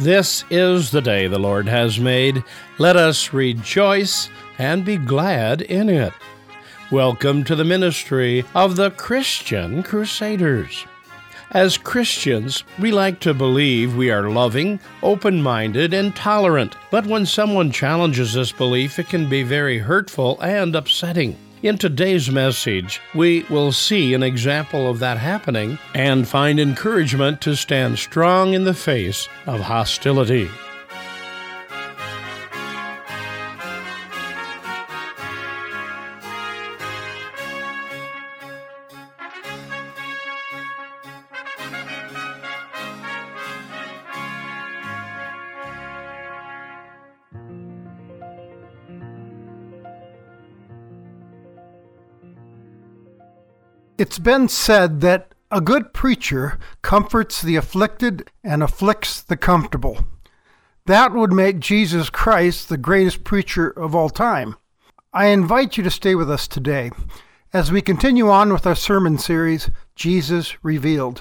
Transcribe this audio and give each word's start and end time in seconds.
This 0.00 0.46
is 0.48 0.90
the 0.90 1.02
day 1.02 1.26
the 1.26 1.38
Lord 1.38 1.68
has 1.68 2.00
made. 2.00 2.42
Let 2.78 2.96
us 2.96 3.34
rejoice 3.34 4.30
and 4.56 4.82
be 4.82 4.96
glad 4.96 5.60
in 5.60 5.90
it. 5.90 6.14
Welcome 6.90 7.44
to 7.44 7.54
the 7.54 7.66
ministry 7.66 8.42
of 8.54 8.76
the 8.76 8.92
Christian 8.92 9.82
Crusaders. 9.82 10.86
As 11.50 11.76
Christians, 11.76 12.64
we 12.78 12.92
like 12.92 13.20
to 13.20 13.34
believe 13.34 13.94
we 13.94 14.10
are 14.10 14.30
loving, 14.30 14.80
open 15.02 15.42
minded, 15.42 15.92
and 15.92 16.16
tolerant, 16.16 16.76
but 16.90 17.04
when 17.04 17.26
someone 17.26 17.70
challenges 17.70 18.32
this 18.32 18.52
belief, 18.52 18.98
it 18.98 19.10
can 19.10 19.28
be 19.28 19.42
very 19.42 19.76
hurtful 19.80 20.40
and 20.40 20.74
upsetting. 20.74 21.36
In 21.62 21.76
today's 21.76 22.30
message, 22.30 23.02
we 23.14 23.44
will 23.50 23.70
see 23.70 24.14
an 24.14 24.22
example 24.22 24.88
of 24.88 24.98
that 25.00 25.18
happening 25.18 25.78
and 25.94 26.26
find 26.26 26.58
encouragement 26.58 27.42
to 27.42 27.54
stand 27.54 27.98
strong 27.98 28.54
in 28.54 28.64
the 28.64 28.72
face 28.72 29.28
of 29.46 29.60
hostility. 29.60 30.48
It's 54.00 54.18
been 54.18 54.48
said 54.48 55.02
that 55.02 55.34
a 55.50 55.60
good 55.60 55.92
preacher 55.92 56.58
comforts 56.80 57.42
the 57.42 57.56
afflicted 57.56 58.30
and 58.42 58.62
afflicts 58.62 59.20
the 59.20 59.36
comfortable. 59.36 60.06
That 60.86 61.12
would 61.12 61.34
make 61.34 61.60
Jesus 61.60 62.08
Christ 62.08 62.70
the 62.70 62.78
greatest 62.78 63.24
preacher 63.24 63.68
of 63.68 63.94
all 63.94 64.08
time. 64.08 64.56
I 65.12 65.26
invite 65.26 65.76
you 65.76 65.84
to 65.84 65.90
stay 65.90 66.14
with 66.14 66.30
us 66.30 66.48
today 66.48 66.92
as 67.52 67.70
we 67.70 67.82
continue 67.82 68.30
on 68.30 68.54
with 68.54 68.66
our 68.66 68.74
sermon 68.74 69.18
series, 69.18 69.68
Jesus 69.94 70.56
Revealed. 70.64 71.20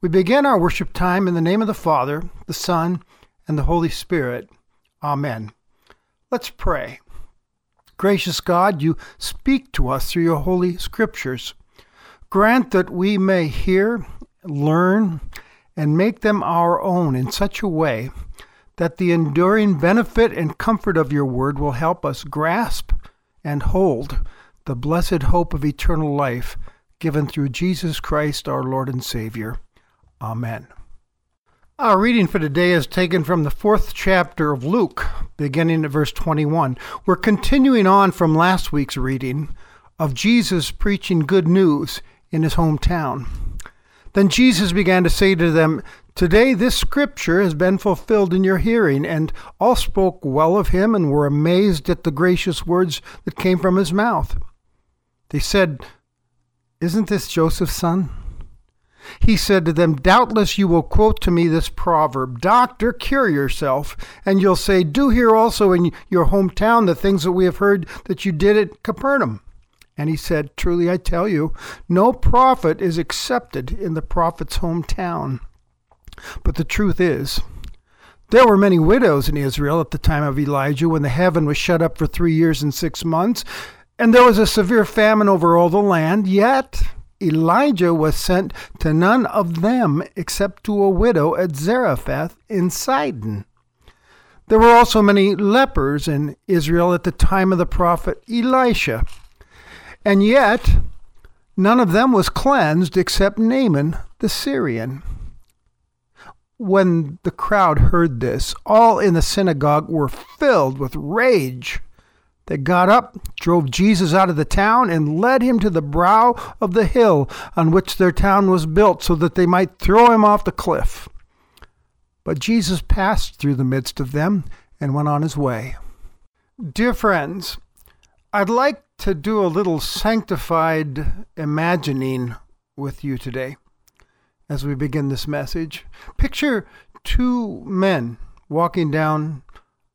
We 0.00 0.08
begin 0.08 0.46
our 0.46 0.58
worship 0.58 0.94
time 0.94 1.28
in 1.28 1.34
the 1.34 1.42
name 1.42 1.60
of 1.60 1.68
the 1.68 1.74
Father, 1.74 2.22
the 2.46 2.54
Son, 2.54 3.02
and 3.46 3.58
the 3.58 3.64
Holy 3.64 3.90
Spirit. 3.90 4.48
Amen. 5.02 5.52
Let's 6.30 6.48
pray. 6.48 7.00
Gracious 7.98 8.40
God, 8.40 8.80
you 8.80 8.96
speak 9.18 9.72
to 9.72 9.90
us 9.90 10.10
through 10.10 10.22
your 10.22 10.38
holy 10.38 10.78
scriptures. 10.78 11.52
Grant 12.30 12.72
that 12.72 12.90
we 12.90 13.16
may 13.16 13.48
hear, 13.48 14.04
learn, 14.44 15.20
and 15.76 15.96
make 15.96 16.20
them 16.20 16.42
our 16.42 16.80
own 16.82 17.16
in 17.16 17.30
such 17.30 17.62
a 17.62 17.68
way 17.68 18.10
that 18.76 18.98
the 18.98 19.12
enduring 19.12 19.78
benefit 19.78 20.32
and 20.32 20.58
comfort 20.58 20.96
of 20.96 21.12
your 21.12 21.24
word 21.24 21.58
will 21.58 21.72
help 21.72 22.04
us 22.04 22.24
grasp 22.24 22.92
and 23.42 23.62
hold 23.62 24.18
the 24.66 24.76
blessed 24.76 25.24
hope 25.24 25.54
of 25.54 25.64
eternal 25.64 26.14
life 26.14 26.58
given 26.98 27.26
through 27.26 27.48
Jesus 27.48 27.98
Christ 27.98 28.46
our 28.46 28.62
Lord 28.62 28.88
and 28.88 29.02
Savior. 29.02 29.56
Amen. 30.20 30.66
Our 31.78 31.98
reading 31.98 32.26
for 32.26 32.38
today 32.40 32.72
is 32.72 32.86
taken 32.86 33.24
from 33.24 33.44
the 33.44 33.50
fourth 33.50 33.94
chapter 33.94 34.52
of 34.52 34.64
Luke, 34.64 35.06
beginning 35.36 35.84
at 35.84 35.92
verse 35.92 36.12
21. 36.12 36.76
We're 37.06 37.16
continuing 37.16 37.86
on 37.86 38.10
from 38.10 38.34
last 38.34 38.70
week's 38.70 38.96
reading 38.96 39.54
of 39.98 40.12
Jesus 40.12 40.70
preaching 40.70 41.20
good 41.20 41.48
news 41.48 42.02
in 42.30 42.42
his 42.42 42.54
hometown. 42.54 43.26
Then 44.14 44.28
Jesus 44.28 44.72
began 44.72 45.04
to 45.04 45.10
say 45.10 45.34
to 45.34 45.50
them, 45.50 45.82
Today 46.14 46.52
this 46.52 46.74
scripture 46.74 47.40
has 47.40 47.54
been 47.54 47.78
fulfilled 47.78 48.34
in 48.34 48.42
your 48.42 48.58
hearing. 48.58 49.06
And 49.06 49.32
all 49.60 49.76
spoke 49.76 50.24
well 50.24 50.56
of 50.56 50.68
him 50.68 50.94
and 50.94 51.10
were 51.10 51.26
amazed 51.26 51.88
at 51.88 52.02
the 52.02 52.10
gracious 52.10 52.66
words 52.66 53.00
that 53.24 53.36
came 53.36 53.58
from 53.58 53.76
his 53.76 53.92
mouth. 53.92 54.36
They 55.28 55.38
said, 55.38 55.86
Isn't 56.80 57.08
this 57.08 57.28
Joseph's 57.28 57.76
son? 57.76 58.10
He 59.20 59.36
said 59.36 59.64
to 59.64 59.72
them, 59.72 59.94
Doubtless 59.94 60.58
you 60.58 60.66
will 60.66 60.82
quote 60.82 61.20
to 61.20 61.30
me 61.30 61.46
this 61.46 61.68
proverb 61.68 62.40
Doctor, 62.40 62.92
cure 62.92 63.28
yourself. 63.28 63.96
And 64.26 64.40
you'll 64.40 64.56
say, 64.56 64.82
Do 64.82 65.10
here 65.10 65.36
also 65.36 65.72
in 65.72 65.92
your 66.08 66.26
hometown 66.26 66.86
the 66.86 66.96
things 66.96 67.22
that 67.22 67.32
we 67.32 67.44
have 67.44 67.58
heard 67.58 67.86
that 68.06 68.24
you 68.24 68.32
did 68.32 68.56
at 68.56 68.82
Capernaum. 68.82 69.40
And 69.98 70.08
he 70.08 70.16
said, 70.16 70.56
Truly 70.56 70.88
I 70.88 70.96
tell 70.96 71.28
you, 71.28 71.52
no 71.88 72.12
prophet 72.12 72.80
is 72.80 72.96
accepted 72.96 73.72
in 73.72 73.94
the 73.94 74.02
prophet's 74.02 74.58
hometown. 74.58 75.40
But 76.44 76.54
the 76.54 76.64
truth 76.64 77.00
is, 77.00 77.40
there 78.30 78.46
were 78.46 78.56
many 78.56 78.78
widows 78.78 79.28
in 79.28 79.36
Israel 79.36 79.80
at 79.80 79.90
the 79.90 79.98
time 79.98 80.22
of 80.22 80.38
Elijah 80.38 80.88
when 80.88 81.02
the 81.02 81.08
heaven 81.08 81.46
was 81.46 81.56
shut 81.56 81.82
up 81.82 81.98
for 81.98 82.06
three 82.06 82.34
years 82.34 82.62
and 82.62 82.72
six 82.72 83.04
months, 83.04 83.44
and 83.98 84.14
there 84.14 84.24
was 84.24 84.38
a 84.38 84.46
severe 84.46 84.84
famine 84.84 85.28
over 85.28 85.56
all 85.56 85.68
the 85.68 85.78
land. 85.78 86.28
Yet 86.28 86.80
Elijah 87.20 87.92
was 87.92 88.14
sent 88.14 88.52
to 88.78 88.94
none 88.94 89.26
of 89.26 89.62
them 89.62 90.04
except 90.14 90.62
to 90.64 90.82
a 90.82 90.90
widow 90.90 91.34
at 91.34 91.56
Zarephath 91.56 92.36
in 92.48 92.70
Sidon. 92.70 93.44
There 94.46 94.58
were 94.58 94.76
also 94.76 95.02
many 95.02 95.34
lepers 95.34 96.06
in 96.06 96.36
Israel 96.46 96.94
at 96.94 97.02
the 97.02 97.12
time 97.12 97.50
of 97.50 97.58
the 97.58 97.66
prophet 97.66 98.22
Elisha. 98.32 99.04
And 100.08 100.24
yet, 100.24 100.70
none 101.54 101.78
of 101.78 101.92
them 101.92 102.12
was 102.12 102.30
cleansed 102.30 102.96
except 102.96 103.38
Naaman 103.38 103.94
the 104.20 104.30
Syrian. 104.30 105.02
When 106.56 107.18
the 107.24 107.30
crowd 107.30 107.78
heard 107.78 108.20
this, 108.20 108.54
all 108.64 108.98
in 108.98 109.12
the 109.12 109.20
synagogue 109.20 109.90
were 109.90 110.08
filled 110.08 110.78
with 110.78 110.96
rage. 110.96 111.80
They 112.46 112.56
got 112.56 112.88
up, 112.88 113.18
drove 113.38 113.70
Jesus 113.70 114.14
out 114.14 114.30
of 114.30 114.36
the 114.36 114.46
town, 114.46 114.88
and 114.88 115.20
led 115.20 115.42
him 115.42 115.60
to 115.60 115.68
the 115.68 115.82
brow 115.82 116.34
of 116.58 116.72
the 116.72 116.86
hill 116.86 117.28
on 117.54 117.70
which 117.70 117.98
their 117.98 118.10
town 118.10 118.50
was 118.50 118.64
built, 118.64 119.02
so 119.02 119.14
that 119.16 119.34
they 119.34 119.44
might 119.44 119.78
throw 119.78 120.10
him 120.10 120.24
off 120.24 120.42
the 120.42 120.52
cliff. 120.52 121.06
But 122.24 122.38
Jesus 122.38 122.80
passed 122.80 123.38
through 123.38 123.56
the 123.56 123.62
midst 123.62 124.00
of 124.00 124.12
them 124.12 124.44
and 124.80 124.94
went 124.94 125.08
on 125.08 125.20
his 125.20 125.36
way. 125.36 125.76
Dear 126.72 126.94
friends, 126.94 127.58
I'd 128.32 128.48
like 128.48 128.82
to 128.98 129.14
do 129.14 129.44
a 129.44 129.46
little 129.46 129.80
sanctified 129.80 131.24
imagining 131.36 132.34
with 132.76 133.04
you 133.04 133.16
today 133.16 133.56
as 134.48 134.64
we 134.64 134.74
begin 134.74 135.08
this 135.08 135.28
message. 135.28 135.86
Picture 136.16 136.66
two 137.04 137.62
men 137.64 138.18
walking 138.48 138.90
down 138.90 139.42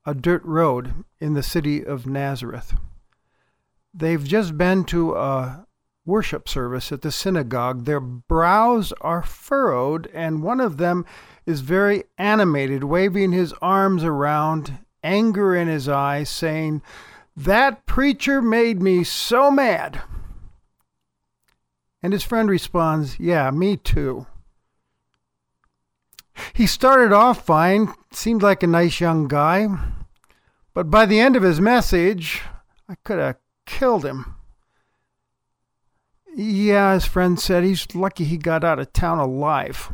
a 0.06 0.14
dirt 0.14 0.44
road 0.46 1.04
in 1.20 1.34
the 1.34 1.44
city 1.44 1.84
of 1.86 2.08
Nazareth. 2.08 2.76
They've 3.94 4.24
just 4.24 4.58
been 4.58 4.86
to 4.86 5.16
a 5.16 5.68
worship 6.06 6.50
service 6.50 6.92
at 6.92 7.02
the 7.02 7.12
synagogue. 7.12 7.86
Their 7.86 8.00
brows 8.00 8.94
are 9.02 9.22
furrowed, 9.22 10.10
and 10.14 10.44
one 10.44 10.60
of 10.60 10.78
them 10.78 11.06
is 11.46 11.62
very 11.62 12.06
animated, 12.18 12.84
waving 12.84 13.32
his 13.32 13.54
arms 13.62 14.04
around, 14.04 14.80
anger 15.04 15.56
in 15.56 15.68
his 15.68 15.88
eyes, 15.88 16.30
saying, 16.30 16.82
that 17.36 17.86
preacher 17.86 18.42
made 18.42 18.82
me 18.82 19.04
so 19.04 19.50
mad. 19.50 20.02
And 22.02 22.14
his 22.14 22.24
friend 22.24 22.50
responds, 22.50 23.20
Yeah, 23.20 23.50
me 23.52 23.78
too. 23.78 24.28
He 26.54 26.68
started 26.68 27.14
off 27.14 27.46
fine, 27.46 27.94
seemed 28.12 28.42
like 28.42 28.64
a 28.64 28.68
nice 28.68 29.00
young 29.00 29.28
guy, 29.28 29.68
but 30.74 30.90
by 30.90 31.06
the 31.06 31.20
end 31.20 31.36
of 31.36 31.44
his 31.44 31.62
message, 31.62 32.42
I 32.90 32.96
could 33.04 33.20
have 33.20 33.38
killed 33.66 34.04
him. 34.04 34.36
Yeah, 36.36 36.96
his 36.96 37.06
friend 37.06 37.40
said 37.40 37.64
he's 37.64 37.94
lucky 37.94 38.24
he 38.24 38.38
got 38.38 38.64
out 38.64 38.80
of 38.80 38.92
town 38.92 39.20
alive. 39.20 39.92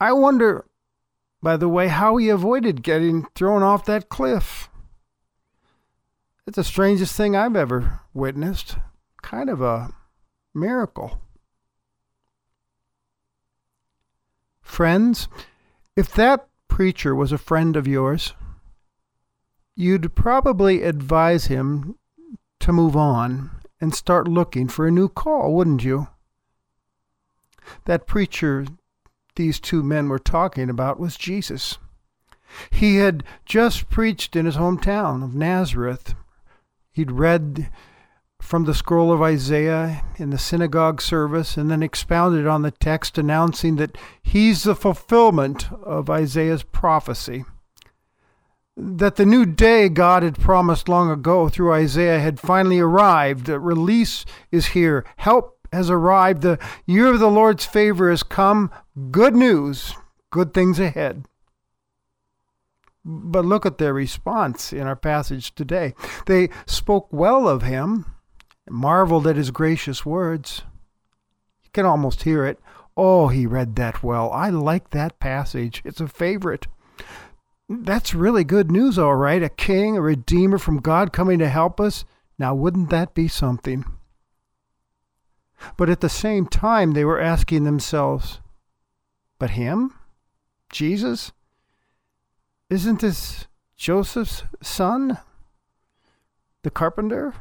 I 0.00 0.12
wonder, 0.12 0.66
by 1.42 1.56
the 1.56 1.68
way, 1.68 1.88
how 1.88 2.16
he 2.16 2.28
avoided 2.28 2.84
getting 2.84 3.26
thrown 3.34 3.64
off 3.64 3.84
that 3.86 4.08
cliff. 4.08 4.67
It's 6.48 6.56
the 6.56 6.64
strangest 6.64 7.14
thing 7.14 7.36
I've 7.36 7.56
ever 7.56 8.00
witnessed. 8.14 8.78
Kind 9.20 9.50
of 9.50 9.60
a 9.60 9.90
miracle. 10.54 11.20
Friends, 14.62 15.28
if 15.94 16.10
that 16.14 16.48
preacher 16.66 17.14
was 17.14 17.32
a 17.32 17.36
friend 17.36 17.76
of 17.76 17.86
yours, 17.86 18.32
you'd 19.76 20.14
probably 20.14 20.84
advise 20.84 21.48
him 21.48 21.96
to 22.60 22.72
move 22.72 22.96
on 22.96 23.50
and 23.78 23.94
start 23.94 24.26
looking 24.26 24.68
for 24.68 24.86
a 24.86 24.90
new 24.90 25.10
call, 25.10 25.54
wouldn't 25.54 25.84
you? 25.84 26.08
That 27.84 28.06
preacher 28.06 28.64
these 29.36 29.60
two 29.60 29.82
men 29.82 30.08
were 30.08 30.18
talking 30.18 30.70
about 30.70 30.98
was 30.98 31.18
Jesus. 31.18 31.76
He 32.70 32.96
had 32.96 33.22
just 33.44 33.90
preached 33.90 34.34
in 34.34 34.46
his 34.46 34.56
hometown 34.56 35.22
of 35.22 35.34
Nazareth 35.34 36.14
He'd 36.98 37.12
read 37.12 37.70
from 38.40 38.64
the 38.64 38.74
scroll 38.74 39.12
of 39.12 39.22
Isaiah 39.22 40.02
in 40.16 40.30
the 40.30 40.36
synagogue 40.36 41.00
service 41.00 41.56
and 41.56 41.70
then 41.70 41.80
expounded 41.80 42.44
on 42.44 42.62
the 42.62 42.72
text, 42.72 43.16
announcing 43.16 43.76
that 43.76 43.96
he's 44.20 44.64
the 44.64 44.74
fulfillment 44.74 45.70
of 45.84 46.10
Isaiah's 46.10 46.64
prophecy. 46.64 47.44
That 48.76 49.14
the 49.14 49.24
new 49.24 49.46
day 49.46 49.88
God 49.88 50.24
had 50.24 50.40
promised 50.40 50.88
long 50.88 51.08
ago 51.08 51.48
through 51.48 51.72
Isaiah 51.72 52.18
had 52.18 52.40
finally 52.40 52.80
arrived. 52.80 53.46
The 53.46 53.60
release 53.60 54.24
is 54.50 54.66
here. 54.66 55.04
Help 55.18 55.56
has 55.72 55.90
arrived. 55.90 56.42
The 56.42 56.58
year 56.84 57.14
of 57.14 57.20
the 57.20 57.30
Lord's 57.30 57.64
favor 57.64 58.10
has 58.10 58.24
come. 58.24 58.72
Good 59.12 59.36
news. 59.36 59.94
Good 60.30 60.52
things 60.52 60.80
ahead. 60.80 61.27
But 63.04 63.44
look 63.44 63.64
at 63.64 63.78
their 63.78 63.94
response 63.94 64.72
in 64.72 64.86
our 64.86 64.96
passage 64.96 65.54
today. 65.54 65.94
They 66.26 66.50
spoke 66.66 67.08
well 67.12 67.48
of 67.48 67.62
him, 67.62 68.06
marveled 68.68 69.26
at 69.26 69.36
his 69.36 69.50
gracious 69.50 70.04
words. 70.04 70.62
You 71.62 71.70
can 71.72 71.86
almost 71.86 72.24
hear 72.24 72.44
it. 72.44 72.58
Oh, 72.96 73.28
he 73.28 73.46
read 73.46 73.76
that 73.76 74.02
well. 74.02 74.30
I 74.32 74.50
like 74.50 74.90
that 74.90 75.20
passage. 75.20 75.82
It's 75.84 76.00
a 76.00 76.08
favorite. 76.08 76.66
That's 77.68 78.14
really 78.14 78.44
good 78.44 78.70
news, 78.70 78.98
all 78.98 79.14
right. 79.14 79.42
A 79.42 79.48
king, 79.48 79.96
a 79.96 80.00
redeemer 80.00 80.58
from 80.58 80.80
God 80.80 81.12
coming 81.12 81.38
to 81.38 81.48
help 81.48 81.80
us. 81.80 82.04
Now, 82.38 82.54
wouldn't 82.54 82.90
that 82.90 83.14
be 83.14 83.28
something? 83.28 83.84
But 85.76 85.90
at 85.90 86.00
the 86.00 86.08
same 86.08 86.46
time, 86.46 86.92
they 86.92 87.04
were 87.04 87.20
asking 87.20 87.64
themselves, 87.64 88.40
but 89.38 89.50
him? 89.50 89.94
Jesus? 90.70 91.32
Isn't 92.70 93.00
this 93.00 93.46
Joseph's 93.78 94.42
son? 94.62 95.16
The 96.64 96.70
carpenter? 96.70 97.34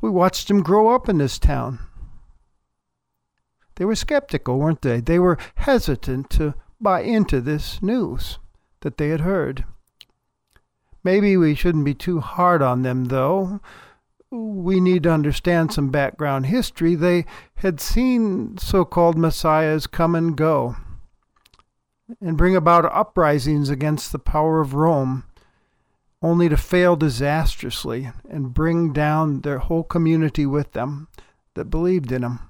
We 0.00 0.10
watched 0.10 0.50
him 0.50 0.64
grow 0.64 0.88
up 0.88 1.08
in 1.08 1.18
this 1.18 1.38
town. 1.38 1.78
They 3.76 3.84
were 3.84 3.94
skeptical, 3.94 4.58
weren't 4.58 4.82
they? 4.82 5.00
They 5.00 5.20
were 5.20 5.38
hesitant 5.54 6.28
to 6.30 6.54
buy 6.80 7.02
into 7.02 7.40
this 7.40 7.80
news 7.82 8.38
that 8.80 8.96
they 8.96 9.10
had 9.10 9.20
heard. 9.20 9.64
Maybe 11.04 11.36
we 11.36 11.54
shouldn't 11.54 11.84
be 11.84 11.94
too 11.94 12.18
hard 12.18 12.62
on 12.62 12.82
them, 12.82 13.06
though. 13.06 13.60
We 14.30 14.80
need 14.80 15.04
to 15.04 15.12
understand 15.12 15.72
some 15.72 15.90
background 15.90 16.46
history. 16.46 16.96
They 16.96 17.26
had 17.56 17.80
seen 17.80 18.58
so 18.58 18.84
called 18.84 19.16
messiahs 19.16 19.86
come 19.86 20.16
and 20.16 20.36
go 20.36 20.76
and 22.20 22.36
bring 22.36 22.56
about 22.56 22.84
uprisings 22.84 23.70
against 23.70 24.12
the 24.12 24.18
power 24.18 24.60
of 24.60 24.74
Rome, 24.74 25.24
only 26.22 26.48
to 26.48 26.56
fail 26.56 26.96
disastrously 26.96 28.10
and 28.28 28.54
bring 28.54 28.92
down 28.92 29.40
their 29.40 29.58
whole 29.58 29.84
community 29.84 30.46
with 30.46 30.72
them 30.72 31.08
that 31.54 31.66
believed 31.66 32.12
in 32.12 32.22
him. 32.22 32.40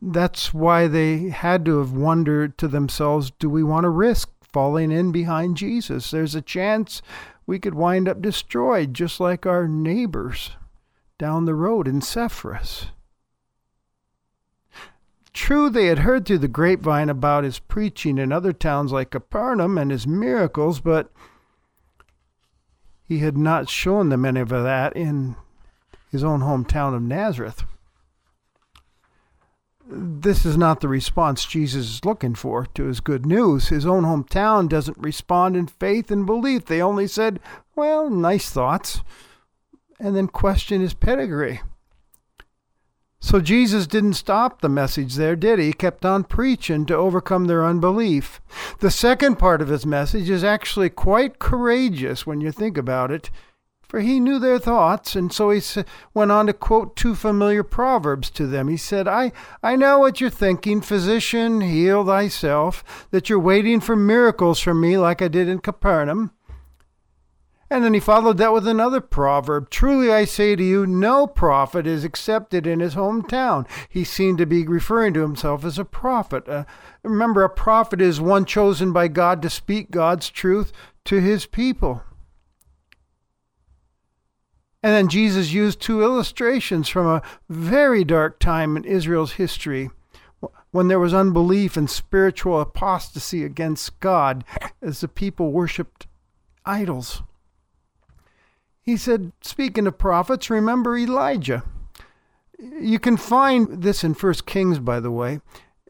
That's 0.00 0.52
why 0.52 0.88
they 0.88 1.28
had 1.28 1.64
to 1.66 1.78
have 1.78 1.92
wondered 1.92 2.58
to 2.58 2.68
themselves 2.68 3.30
do 3.30 3.48
we 3.48 3.62
want 3.62 3.84
to 3.84 3.90
risk 3.90 4.30
falling 4.42 4.90
in 4.90 5.12
behind 5.12 5.56
Jesus? 5.56 6.10
There's 6.10 6.34
a 6.34 6.42
chance 6.42 7.02
we 7.46 7.58
could 7.58 7.74
wind 7.74 8.08
up 8.08 8.20
destroyed, 8.20 8.94
just 8.94 9.20
like 9.20 9.46
our 9.46 9.68
neighbors 9.68 10.52
down 11.18 11.44
the 11.44 11.54
road 11.54 11.86
in 11.86 12.00
Sepphoris. 12.00 12.86
True, 15.32 15.70
they 15.70 15.86
had 15.86 16.00
heard 16.00 16.26
through 16.26 16.38
the 16.38 16.48
grapevine 16.48 17.08
about 17.08 17.44
his 17.44 17.58
preaching 17.58 18.18
in 18.18 18.32
other 18.32 18.52
towns 18.52 18.92
like 18.92 19.10
Capernaum 19.10 19.78
and 19.78 19.90
his 19.90 20.06
miracles, 20.06 20.80
but 20.80 21.10
he 23.02 23.18
had 23.18 23.36
not 23.36 23.68
shown 23.68 24.10
them 24.10 24.24
any 24.24 24.40
of 24.40 24.50
that 24.50 24.94
in 24.94 25.36
his 26.10 26.22
own 26.22 26.40
hometown 26.40 26.94
of 26.94 27.02
Nazareth. 27.02 27.64
This 29.86 30.46
is 30.46 30.56
not 30.56 30.80
the 30.80 30.88
response 30.88 31.44
Jesus 31.44 31.86
is 31.86 32.04
looking 32.04 32.34
for 32.34 32.66
to 32.66 32.84
his 32.84 33.00
good 33.00 33.26
news. 33.26 33.68
His 33.68 33.84
own 33.84 34.04
hometown 34.04 34.68
doesn't 34.68 34.98
respond 34.98 35.56
in 35.56 35.66
faith 35.66 36.10
and 36.10 36.24
belief. 36.24 36.66
They 36.66 36.80
only 36.80 37.06
said, 37.06 37.40
well, 37.74 38.08
nice 38.08 38.48
thoughts, 38.48 39.00
and 39.98 40.14
then 40.14 40.28
question 40.28 40.80
his 40.80 40.94
pedigree. 40.94 41.60
So 43.24 43.40
Jesus 43.40 43.86
didn't 43.86 44.14
stop 44.14 44.60
the 44.60 44.68
message 44.68 45.14
there, 45.14 45.36
did 45.36 45.60
he? 45.60 45.66
He 45.66 45.72
kept 45.72 46.04
on 46.04 46.24
preaching 46.24 46.84
to 46.86 46.96
overcome 46.96 47.44
their 47.44 47.64
unbelief. 47.64 48.40
The 48.80 48.90
second 48.90 49.38
part 49.38 49.62
of 49.62 49.68
his 49.68 49.86
message 49.86 50.28
is 50.28 50.42
actually 50.42 50.90
quite 50.90 51.38
courageous 51.38 52.26
when 52.26 52.40
you 52.40 52.50
think 52.50 52.76
about 52.76 53.12
it, 53.12 53.30
for 53.80 54.00
he 54.00 54.18
knew 54.18 54.40
their 54.40 54.58
thoughts, 54.58 55.14
and 55.14 55.32
so 55.32 55.50
he 55.50 55.62
went 56.12 56.32
on 56.32 56.46
to 56.48 56.52
quote 56.52 56.96
two 56.96 57.14
familiar 57.14 57.62
proverbs 57.62 58.28
to 58.30 58.46
them. 58.46 58.66
He 58.66 58.76
said, 58.76 59.06
I, 59.06 59.30
I 59.62 59.76
know 59.76 60.00
what 60.00 60.20
you're 60.20 60.28
thinking, 60.28 60.80
physician, 60.80 61.60
heal 61.60 62.04
thyself, 62.04 63.06
that 63.12 63.30
you're 63.30 63.38
waiting 63.38 63.80
for 63.80 63.94
miracles 63.94 64.58
from 64.58 64.80
me 64.80 64.98
like 64.98 65.22
I 65.22 65.28
did 65.28 65.48
in 65.48 65.60
Capernaum. 65.60 66.32
And 67.72 67.82
then 67.82 67.94
he 67.94 68.00
followed 68.00 68.36
that 68.36 68.52
with 68.52 68.68
another 68.68 69.00
proverb 69.00 69.70
Truly 69.70 70.12
I 70.12 70.26
say 70.26 70.54
to 70.54 70.62
you, 70.62 70.86
no 70.86 71.26
prophet 71.26 71.86
is 71.86 72.04
accepted 72.04 72.66
in 72.66 72.80
his 72.80 72.94
hometown. 72.94 73.66
He 73.88 74.04
seemed 74.04 74.36
to 74.38 74.46
be 74.46 74.66
referring 74.66 75.14
to 75.14 75.22
himself 75.22 75.64
as 75.64 75.78
a 75.78 75.84
prophet. 75.86 76.46
Uh, 76.46 76.64
remember, 77.02 77.42
a 77.42 77.48
prophet 77.48 78.02
is 78.02 78.20
one 78.20 78.44
chosen 78.44 78.92
by 78.92 79.08
God 79.08 79.40
to 79.40 79.48
speak 79.48 79.90
God's 79.90 80.28
truth 80.28 80.70
to 81.06 81.18
his 81.18 81.46
people. 81.46 82.02
And 84.82 84.92
then 84.92 85.08
Jesus 85.08 85.54
used 85.54 85.80
two 85.80 86.02
illustrations 86.02 86.90
from 86.90 87.06
a 87.06 87.22
very 87.48 88.04
dark 88.04 88.38
time 88.38 88.76
in 88.76 88.84
Israel's 88.84 89.32
history 89.32 89.88
when 90.72 90.88
there 90.88 91.00
was 91.00 91.14
unbelief 91.14 91.78
and 91.78 91.88
spiritual 91.88 92.60
apostasy 92.60 93.42
against 93.44 93.98
God 93.98 94.44
as 94.82 95.00
the 95.00 95.08
people 95.08 95.52
worshiped 95.52 96.06
idols. 96.66 97.22
He 98.82 98.96
said, 98.96 99.32
speaking 99.40 99.86
of 99.86 99.98
prophets, 99.98 100.50
remember 100.50 100.96
Elijah. 100.96 101.62
You 102.58 102.98
can 102.98 103.16
find 103.16 103.82
this 103.82 104.02
in 104.04 104.14
First 104.14 104.44
Kings, 104.44 104.78
by 104.78 105.00
the 105.00 105.10
way. 105.10 105.40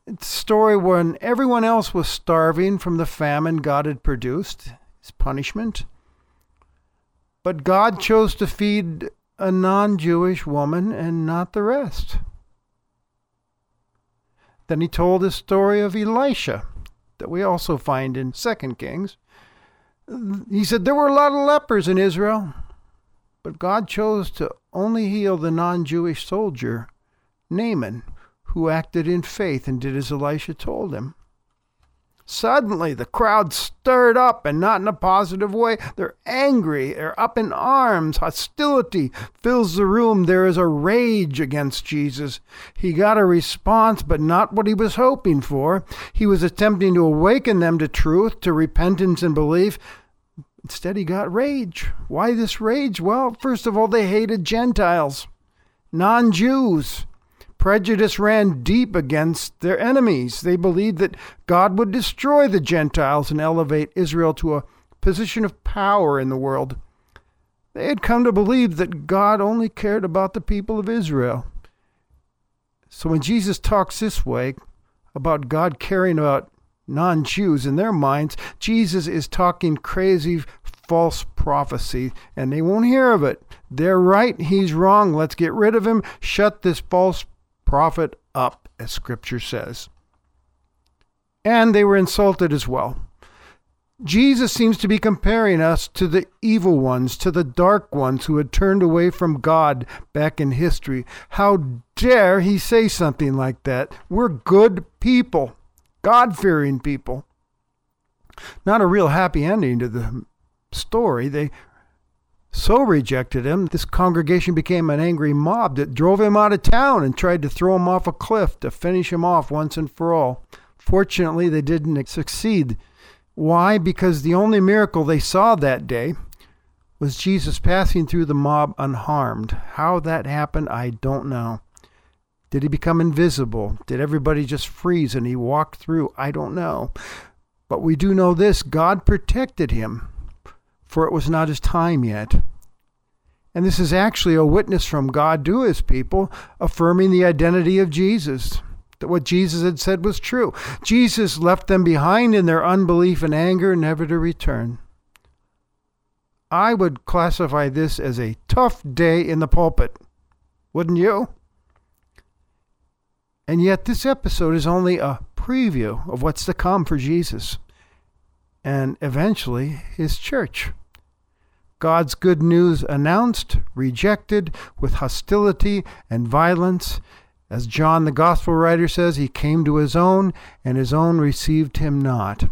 It's 0.06 0.28
a 0.28 0.38
story 0.38 0.76
when 0.76 1.16
everyone 1.20 1.64
else 1.64 1.94
was 1.94 2.08
starving 2.08 2.78
from 2.78 2.96
the 2.96 3.06
famine 3.06 3.58
God 3.58 3.86
had 3.86 4.02
produced, 4.02 4.72
his 5.00 5.10
punishment. 5.12 5.84
But 7.42 7.64
God 7.64 8.00
chose 8.00 8.34
to 8.36 8.46
feed 8.46 9.10
a 9.38 9.50
non 9.50 9.98
Jewish 9.98 10.46
woman 10.46 10.92
and 10.92 11.26
not 11.26 11.52
the 11.52 11.62
rest. 11.62 12.18
Then 14.66 14.80
he 14.80 14.88
told 14.88 15.22
the 15.22 15.30
story 15.30 15.80
of 15.80 15.96
Elisha 15.96 16.66
that 17.18 17.30
we 17.30 17.42
also 17.42 17.76
find 17.76 18.16
in 18.16 18.32
Second 18.32 18.78
Kings. 18.78 19.16
He 20.50 20.64
said 20.64 20.84
there 20.84 20.94
were 20.94 21.08
a 21.08 21.14
lot 21.14 21.32
of 21.32 21.46
lepers 21.46 21.88
in 21.88 21.98
Israel, 21.98 22.54
but 23.42 23.58
God 23.58 23.88
chose 23.88 24.30
to 24.32 24.50
only 24.72 25.08
heal 25.08 25.36
the 25.36 25.50
non 25.50 25.84
Jewish 25.84 26.26
soldier, 26.26 26.88
Naaman, 27.50 28.02
who 28.44 28.68
acted 28.68 29.08
in 29.08 29.22
faith 29.22 29.66
and 29.66 29.80
did 29.80 29.96
as 29.96 30.12
Elisha 30.12 30.54
told 30.54 30.94
him. 30.94 31.14
Suddenly, 32.24 32.94
the 32.94 33.04
crowd 33.04 33.52
stirred 33.52 34.16
up, 34.16 34.46
and 34.46 34.60
not 34.60 34.80
in 34.80 34.86
a 34.86 34.92
positive 34.92 35.52
way. 35.52 35.76
They're 35.96 36.14
angry, 36.24 36.92
they're 36.92 37.18
up 37.18 37.36
in 37.36 37.52
arms. 37.52 38.18
Hostility 38.18 39.10
fills 39.34 39.74
the 39.74 39.86
room. 39.86 40.24
There 40.24 40.46
is 40.46 40.56
a 40.56 40.66
rage 40.66 41.40
against 41.40 41.84
Jesus. 41.84 42.40
He 42.74 42.92
got 42.92 43.18
a 43.18 43.24
response, 43.24 44.02
but 44.02 44.20
not 44.20 44.52
what 44.52 44.68
he 44.68 44.74
was 44.74 44.94
hoping 44.94 45.40
for. 45.40 45.84
He 46.12 46.24
was 46.24 46.44
attempting 46.44 46.94
to 46.94 47.04
awaken 47.04 47.58
them 47.58 47.78
to 47.78 47.88
truth, 47.88 48.40
to 48.42 48.52
repentance 48.52 49.22
and 49.22 49.34
belief, 49.34 49.78
Instead, 50.64 50.96
he 50.96 51.04
got 51.04 51.32
rage. 51.32 51.86
Why 52.08 52.34
this 52.34 52.60
rage? 52.60 53.00
Well, 53.00 53.36
first 53.40 53.66
of 53.66 53.76
all, 53.76 53.88
they 53.88 54.06
hated 54.06 54.44
Gentiles, 54.44 55.26
non 55.90 56.30
Jews. 56.30 57.06
Prejudice 57.58 58.18
ran 58.18 58.62
deep 58.62 58.96
against 58.96 59.60
their 59.60 59.78
enemies. 59.78 60.40
They 60.40 60.56
believed 60.56 60.98
that 60.98 61.16
God 61.46 61.78
would 61.78 61.92
destroy 61.92 62.48
the 62.48 62.60
Gentiles 62.60 63.30
and 63.30 63.40
elevate 63.40 63.92
Israel 63.94 64.34
to 64.34 64.56
a 64.56 64.64
position 65.00 65.44
of 65.44 65.62
power 65.62 66.18
in 66.18 66.28
the 66.28 66.36
world. 66.36 66.76
They 67.74 67.86
had 67.86 68.02
come 68.02 68.24
to 68.24 68.32
believe 68.32 68.76
that 68.76 69.06
God 69.06 69.40
only 69.40 69.68
cared 69.68 70.04
about 70.04 70.34
the 70.34 70.40
people 70.40 70.78
of 70.78 70.88
Israel. 70.88 71.46
So 72.88 73.08
when 73.08 73.20
Jesus 73.20 73.58
talks 73.58 74.00
this 74.00 74.26
way 74.26 74.54
about 75.14 75.48
God 75.48 75.78
caring 75.78 76.18
about 76.18 76.51
non 76.86 77.24
Jews 77.24 77.66
in 77.66 77.76
their 77.76 77.92
minds, 77.92 78.36
Jesus 78.58 79.06
is 79.06 79.28
talking 79.28 79.76
crazy 79.76 80.42
false 80.88 81.24
prophecy 81.36 82.12
and 82.36 82.52
they 82.52 82.60
won't 82.60 82.86
hear 82.86 83.12
of 83.12 83.22
it. 83.22 83.42
They're 83.70 84.00
right, 84.00 84.38
he's 84.40 84.72
wrong. 84.72 85.14
Let's 85.14 85.34
get 85.34 85.52
rid 85.52 85.74
of 85.74 85.86
him. 85.86 86.02
Shut 86.20 86.62
this 86.62 86.80
false 86.80 87.24
prophet 87.64 88.18
up, 88.34 88.68
as 88.78 88.92
scripture 88.92 89.40
says. 89.40 89.88
And 91.44 91.74
they 91.74 91.84
were 91.84 91.96
insulted 91.96 92.52
as 92.52 92.68
well. 92.68 93.00
Jesus 94.04 94.52
seems 94.52 94.78
to 94.78 94.88
be 94.88 94.98
comparing 94.98 95.60
us 95.60 95.86
to 95.88 96.08
the 96.08 96.26
evil 96.40 96.78
ones, 96.80 97.16
to 97.18 97.30
the 97.30 97.44
dark 97.44 97.94
ones 97.94 98.26
who 98.26 98.36
had 98.36 98.50
turned 98.50 98.82
away 98.82 99.10
from 99.10 99.40
God 99.40 99.86
back 100.12 100.40
in 100.40 100.52
history. 100.52 101.06
How 101.30 101.58
dare 101.94 102.40
he 102.40 102.58
say 102.58 102.88
something 102.88 103.34
like 103.34 103.62
that? 103.62 103.94
We're 104.08 104.28
good 104.28 104.84
people, 104.98 105.56
God 106.02 106.36
fearing 106.36 106.80
people. 106.80 107.24
Not 108.66 108.80
a 108.80 108.86
real 108.86 109.08
happy 109.08 109.44
ending 109.44 109.78
to 109.78 109.88
the 109.88 110.24
story. 110.72 111.28
They 111.28 111.50
so 112.52 112.82
rejected 112.82 113.46
him, 113.46 113.66
this 113.66 113.86
congregation 113.86 114.54
became 114.54 114.90
an 114.90 115.00
angry 115.00 115.32
mob 115.32 115.76
that 115.76 115.94
drove 115.94 116.20
him 116.20 116.36
out 116.36 116.52
of 116.52 116.62
town 116.62 117.02
and 117.02 117.16
tried 117.16 117.40
to 117.42 117.48
throw 117.48 117.76
him 117.76 117.88
off 117.88 118.06
a 118.06 118.12
cliff 118.12 118.60
to 118.60 118.70
finish 118.70 119.10
him 119.10 119.24
off 119.24 119.50
once 119.50 119.78
and 119.78 119.90
for 119.90 120.12
all. 120.12 120.44
Fortunately, 120.78 121.48
they 121.48 121.62
didn't 121.62 122.08
succeed. 122.08 122.76
Why? 123.34 123.78
Because 123.78 124.20
the 124.20 124.34
only 124.34 124.60
miracle 124.60 125.04
they 125.04 125.18
saw 125.18 125.54
that 125.54 125.86
day 125.86 126.12
was 126.98 127.16
Jesus 127.16 127.58
passing 127.58 128.06
through 128.06 128.26
the 128.26 128.34
mob 128.34 128.74
unharmed. 128.76 129.52
How 129.72 129.98
that 130.00 130.26
happened, 130.26 130.68
I 130.68 130.90
don't 130.90 131.28
know. 131.30 131.60
Did 132.52 132.64
he 132.64 132.68
become 132.68 133.00
invisible? 133.00 133.78
Did 133.86 133.98
everybody 133.98 134.44
just 134.44 134.68
freeze 134.68 135.14
and 135.14 135.26
he 135.26 135.34
walked 135.34 135.76
through? 135.76 136.12
I 136.18 136.30
don't 136.30 136.54
know. 136.54 136.92
But 137.66 137.80
we 137.80 137.96
do 137.96 138.12
know 138.12 138.34
this 138.34 138.62
God 138.62 139.06
protected 139.06 139.70
him, 139.70 140.06
for 140.84 141.06
it 141.06 141.14
was 141.14 141.30
not 141.30 141.48
his 141.48 141.58
time 141.58 142.04
yet. 142.04 142.42
And 143.54 143.64
this 143.64 143.78
is 143.78 143.94
actually 143.94 144.34
a 144.34 144.44
witness 144.44 144.84
from 144.84 145.06
God 145.06 145.46
to 145.46 145.62
his 145.62 145.80
people, 145.80 146.30
affirming 146.60 147.10
the 147.10 147.24
identity 147.24 147.78
of 147.78 147.88
Jesus 147.88 148.60
that 148.98 149.08
what 149.08 149.24
Jesus 149.24 149.62
had 149.62 149.80
said 149.80 150.04
was 150.04 150.20
true. 150.20 150.52
Jesus 150.84 151.38
left 151.38 151.68
them 151.68 151.82
behind 151.82 152.34
in 152.34 152.44
their 152.44 152.66
unbelief 152.66 153.22
and 153.22 153.34
anger, 153.34 153.74
never 153.74 154.06
to 154.06 154.18
return. 154.18 154.76
I 156.50 156.74
would 156.74 157.06
classify 157.06 157.70
this 157.70 157.98
as 157.98 158.20
a 158.20 158.36
tough 158.46 158.82
day 158.82 159.26
in 159.26 159.38
the 159.38 159.48
pulpit, 159.48 159.96
wouldn't 160.74 160.98
you? 160.98 161.28
And 163.48 163.62
yet, 163.62 163.84
this 163.84 164.06
episode 164.06 164.54
is 164.54 164.66
only 164.66 164.98
a 164.98 165.20
preview 165.36 166.08
of 166.08 166.22
what's 166.22 166.44
to 166.44 166.54
come 166.54 166.84
for 166.84 166.96
Jesus 166.96 167.58
and 168.64 168.96
eventually 169.00 169.68
his 169.96 170.18
church. 170.18 170.70
God's 171.80 172.14
good 172.14 172.42
news 172.42 172.84
announced, 172.84 173.58
rejected 173.74 174.54
with 174.80 174.94
hostility 174.94 175.84
and 176.08 176.28
violence, 176.28 177.00
as 177.50 177.66
John 177.66 178.04
the 178.04 178.12
Gospel 178.12 178.54
writer 178.54 178.86
says, 178.86 179.16
he 179.16 179.26
came 179.26 179.64
to 179.64 179.76
his 179.76 179.96
own, 179.96 180.32
and 180.64 180.78
his 180.78 180.94
own 180.94 181.18
received 181.18 181.78
him 181.78 182.00
not. 182.00 182.44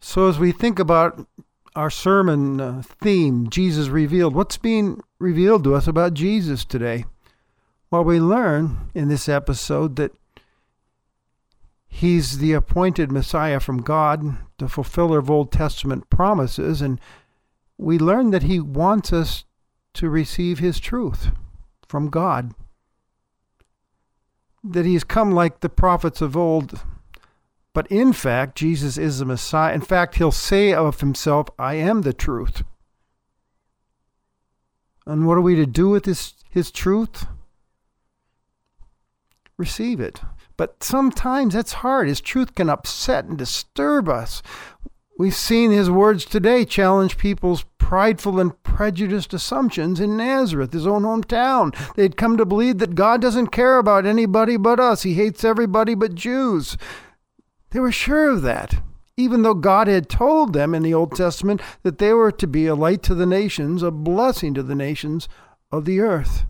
So, 0.00 0.28
as 0.28 0.38
we 0.38 0.50
think 0.50 0.78
about 0.78 1.26
our 1.76 1.88
sermon 1.88 2.60
uh, 2.60 2.82
theme, 2.82 3.48
Jesus 3.48 3.88
revealed, 3.88 4.34
what's 4.34 4.58
being 4.58 5.00
revealed 5.18 5.64
to 5.64 5.74
us 5.74 5.86
about 5.86 6.14
Jesus 6.14 6.64
today? 6.64 7.04
Well, 7.90 8.04
we 8.04 8.18
learn 8.18 8.90
in 8.94 9.08
this 9.08 9.28
episode 9.28 9.96
that 9.96 10.12
he's 11.86 12.38
the 12.38 12.52
appointed 12.52 13.12
Messiah 13.12 13.60
from 13.60 13.82
God, 13.82 14.38
the 14.58 14.68
fulfiller 14.68 15.18
of 15.18 15.30
Old 15.30 15.52
Testament 15.52 16.10
promises, 16.10 16.80
and 16.82 17.00
we 17.78 17.98
learn 17.98 18.30
that 18.30 18.42
he 18.44 18.58
wants 18.60 19.12
us 19.12 19.44
to 19.94 20.08
receive 20.08 20.58
his 20.58 20.80
truth 20.80 21.30
from 21.86 22.10
God 22.10 22.54
that 24.64 24.86
he's 24.86 25.04
come 25.04 25.30
like 25.30 25.60
the 25.60 25.68
prophets 25.68 26.22
of 26.22 26.36
old. 26.36 26.80
But 27.74 27.86
in 27.88 28.12
fact, 28.12 28.56
Jesus 28.56 28.96
is 28.96 29.18
the 29.18 29.26
Messiah. 29.26 29.74
In 29.74 29.82
fact, 29.82 30.16
he'll 30.16 30.32
say 30.32 30.72
of 30.72 31.00
himself, 31.00 31.48
I 31.58 31.74
am 31.74 32.02
the 32.02 32.14
truth. 32.14 32.62
And 35.06 35.26
what 35.26 35.36
are 35.36 35.42
we 35.42 35.54
to 35.56 35.66
do 35.66 35.90
with 35.90 36.06
his, 36.06 36.34
his 36.48 36.70
truth? 36.70 37.26
Receive 39.56 40.00
it. 40.00 40.20
But 40.56 40.82
sometimes 40.82 41.54
that's 41.54 41.74
hard. 41.74 42.08
His 42.08 42.20
truth 42.20 42.54
can 42.54 42.70
upset 42.70 43.24
and 43.24 43.36
disturb 43.36 44.08
us. 44.08 44.42
We've 45.16 45.34
seen 45.34 45.70
his 45.70 45.90
words 45.90 46.24
today 46.24 46.64
challenge 46.64 47.18
people's 47.18 47.64
prideful 47.78 48.40
and 48.40 48.60
prejudiced 48.64 49.32
assumptions 49.32 50.00
in 50.00 50.16
Nazareth, 50.16 50.72
his 50.72 50.86
own 50.86 51.02
hometown. 51.02 51.72
They'd 51.94 52.16
come 52.16 52.36
to 52.36 52.44
believe 52.44 52.78
that 52.78 52.96
God 52.96 53.20
doesn't 53.20 53.48
care 53.48 53.78
about 53.78 54.06
anybody 54.06 54.56
but 54.56 54.80
us, 54.80 55.02
he 55.02 55.14
hates 55.14 55.44
everybody 55.44 55.94
but 55.94 56.16
Jews. 56.16 56.76
They 57.70 57.78
were 57.78 57.92
sure 57.92 58.30
of 58.30 58.42
that, 58.42 58.82
even 59.16 59.42
though 59.42 59.54
God 59.54 59.86
had 59.86 60.08
told 60.08 60.52
them 60.52 60.74
in 60.74 60.82
the 60.82 60.94
Old 60.94 61.14
Testament 61.14 61.60
that 61.82 61.98
they 61.98 62.12
were 62.12 62.32
to 62.32 62.46
be 62.48 62.66
a 62.66 62.74
light 62.74 63.02
to 63.04 63.14
the 63.14 63.26
nations, 63.26 63.82
a 63.82 63.92
blessing 63.92 64.54
to 64.54 64.62
the 64.62 64.74
nations 64.74 65.28
of 65.70 65.84
the 65.84 66.00
earth. 66.00 66.46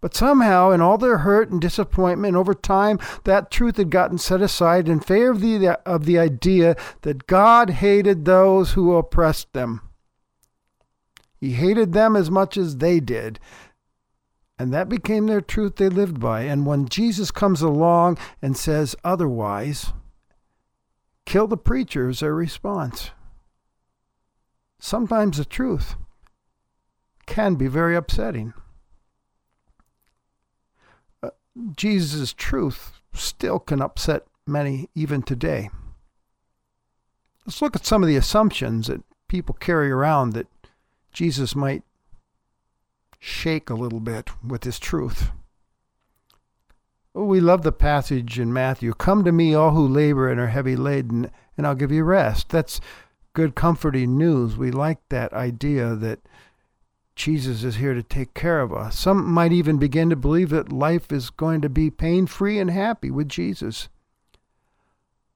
But 0.00 0.16
somehow, 0.16 0.70
in 0.70 0.80
all 0.80 0.96
their 0.96 1.18
hurt 1.18 1.50
and 1.50 1.60
disappointment, 1.60 2.34
over 2.34 2.54
time, 2.54 2.98
that 3.24 3.50
truth 3.50 3.76
had 3.76 3.90
gotten 3.90 4.16
set 4.16 4.40
aside 4.40 4.88
in 4.88 5.00
favor 5.00 5.30
of 5.30 5.40
the, 5.40 5.68
of 5.84 6.06
the 6.06 6.18
idea 6.18 6.74
that 7.02 7.26
God 7.26 7.70
hated 7.70 8.24
those 8.24 8.72
who 8.72 8.96
oppressed 8.96 9.52
them. 9.52 9.82
He 11.36 11.52
hated 11.52 11.92
them 11.92 12.16
as 12.16 12.30
much 12.30 12.56
as 12.56 12.78
they 12.78 13.00
did. 13.00 13.38
And 14.58 14.72
that 14.74 14.88
became 14.90 15.26
their 15.26 15.40
truth 15.40 15.76
they 15.76 15.88
lived 15.88 16.20
by. 16.20 16.42
And 16.42 16.66
when 16.66 16.88
Jesus 16.88 17.30
comes 17.30 17.62
along 17.62 18.18
and 18.42 18.56
says 18.56 18.94
otherwise, 19.02 19.92
kill 21.24 21.46
the 21.46 21.56
preacher 21.56 22.10
is 22.10 22.20
their 22.20 22.34
response. 22.34 23.10
Sometimes 24.78 25.38
the 25.38 25.44
truth 25.44 25.96
can 27.26 27.54
be 27.54 27.68
very 27.68 27.96
upsetting. 27.96 28.52
Jesus' 31.76 32.32
truth 32.32 33.00
still 33.12 33.58
can 33.58 33.82
upset 33.82 34.26
many 34.46 34.88
even 34.94 35.22
today. 35.22 35.70
Let's 37.46 37.62
look 37.62 37.74
at 37.74 37.86
some 37.86 38.02
of 38.02 38.08
the 38.08 38.16
assumptions 38.16 38.86
that 38.86 39.02
people 39.28 39.54
carry 39.54 39.90
around 39.90 40.32
that 40.34 40.46
Jesus 41.12 41.56
might 41.56 41.82
shake 43.18 43.68
a 43.68 43.74
little 43.74 44.00
bit 44.00 44.30
with 44.44 44.64
his 44.64 44.78
truth. 44.78 45.30
Oh, 47.14 47.24
we 47.24 47.40
love 47.40 47.62
the 47.62 47.72
passage 47.72 48.38
in 48.38 48.52
Matthew 48.52 48.94
Come 48.94 49.24
to 49.24 49.32
me, 49.32 49.52
all 49.52 49.72
who 49.72 49.86
labor 49.86 50.30
and 50.30 50.40
are 50.40 50.46
heavy 50.46 50.76
laden, 50.76 51.30
and 51.56 51.66
I'll 51.66 51.74
give 51.74 51.90
you 51.90 52.04
rest. 52.04 52.50
That's 52.50 52.80
good, 53.32 53.54
comforting 53.56 54.16
news. 54.16 54.56
We 54.56 54.70
like 54.70 55.00
that 55.08 55.32
idea 55.32 55.96
that 55.96 56.20
Jesus 57.20 57.64
is 57.64 57.76
here 57.76 57.92
to 57.92 58.02
take 58.02 58.32
care 58.32 58.62
of 58.62 58.72
us. 58.72 58.98
Some 58.98 59.30
might 59.30 59.52
even 59.52 59.76
begin 59.76 60.08
to 60.08 60.16
believe 60.16 60.48
that 60.48 60.72
life 60.72 61.12
is 61.12 61.28
going 61.28 61.60
to 61.60 61.68
be 61.68 61.90
pain 61.90 62.26
free 62.26 62.58
and 62.58 62.70
happy 62.70 63.10
with 63.10 63.28
Jesus. 63.28 63.90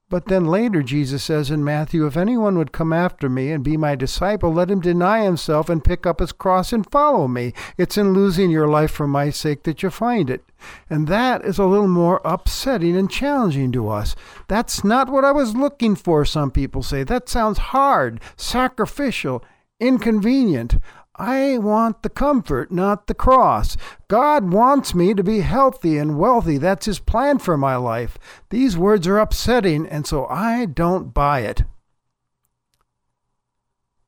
But 0.09 0.29
then 0.29 0.47
later, 0.47 0.83
Jesus 0.83 1.23
says 1.23 1.51
in 1.51 1.63
Matthew, 1.63 2.07
If 2.07 2.17
anyone 2.17 2.57
would 2.57 2.73
come 2.73 2.95
after 2.95 3.29
me 3.29 3.53
and 3.53 3.63
be 3.63 3.77
my 3.77 3.97
disciple, 3.97 4.51
let 4.51 4.71
him 4.71 4.81
deny 4.81 5.25
himself 5.25 5.69
and 5.69 5.85
pick 5.85 6.07
up 6.07 6.21
his 6.21 6.33
cross 6.33 6.73
and 6.73 6.91
follow 6.91 7.29
me. 7.29 7.53
It's 7.77 7.99
in 7.99 8.15
losing 8.15 8.51
your 8.51 8.67
life 8.67 8.91
for 8.91 9.07
my 9.07 9.29
sake 9.29 9.65
that 9.65 9.83
you 9.83 9.91
find 9.91 10.31
it. 10.31 10.43
And 10.89 11.07
that 11.09 11.45
is 11.45 11.59
a 11.59 11.67
little 11.67 11.87
more 11.87 12.23
upsetting 12.25 12.97
and 12.97 13.11
challenging 13.11 13.73
to 13.73 13.91
us. 13.91 14.17
That's 14.49 14.85
not 14.85 15.11
what 15.11 15.25
I 15.27 15.33
was 15.33 15.55
looking 15.55 15.97
for, 15.97 16.25
some 16.25 16.51
people 16.51 16.83
say. 16.83 17.03
That 17.05 17.29
sounds 17.29 17.59
hard, 17.59 18.23
sacrificial, 18.39 19.45
inconvenient. 19.81 20.77
I 21.17 21.59
want 21.59 22.03
the 22.03 22.09
comfort, 22.09 22.73
not 22.73 23.07
the 23.07 23.15
cross. 23.15 23.77
God 24.09 24.53
wants 24.53 24.95
me 24.95 25.15
to 25.15 25.23
be 25.23 25.41
healthy 25.41 25.97
and 25.97 26.19
wealthy. 26.19 26.59
That's 26.59 26.87
His 26.87 26.99
plan 26.99 27.39
for 27.39 27.57
my 27.57 27.77
life. 27.77 28.19
These 28.51 28.77
words 28.77 29.07
are 29.07 29.19
upsetting, 29.19 29.87
and 29.87 30.07
so 30.07 30.27
I 30.27 30.67
don't 30.67 31.15
buy 31.15 31.41
it. 31.41 31.63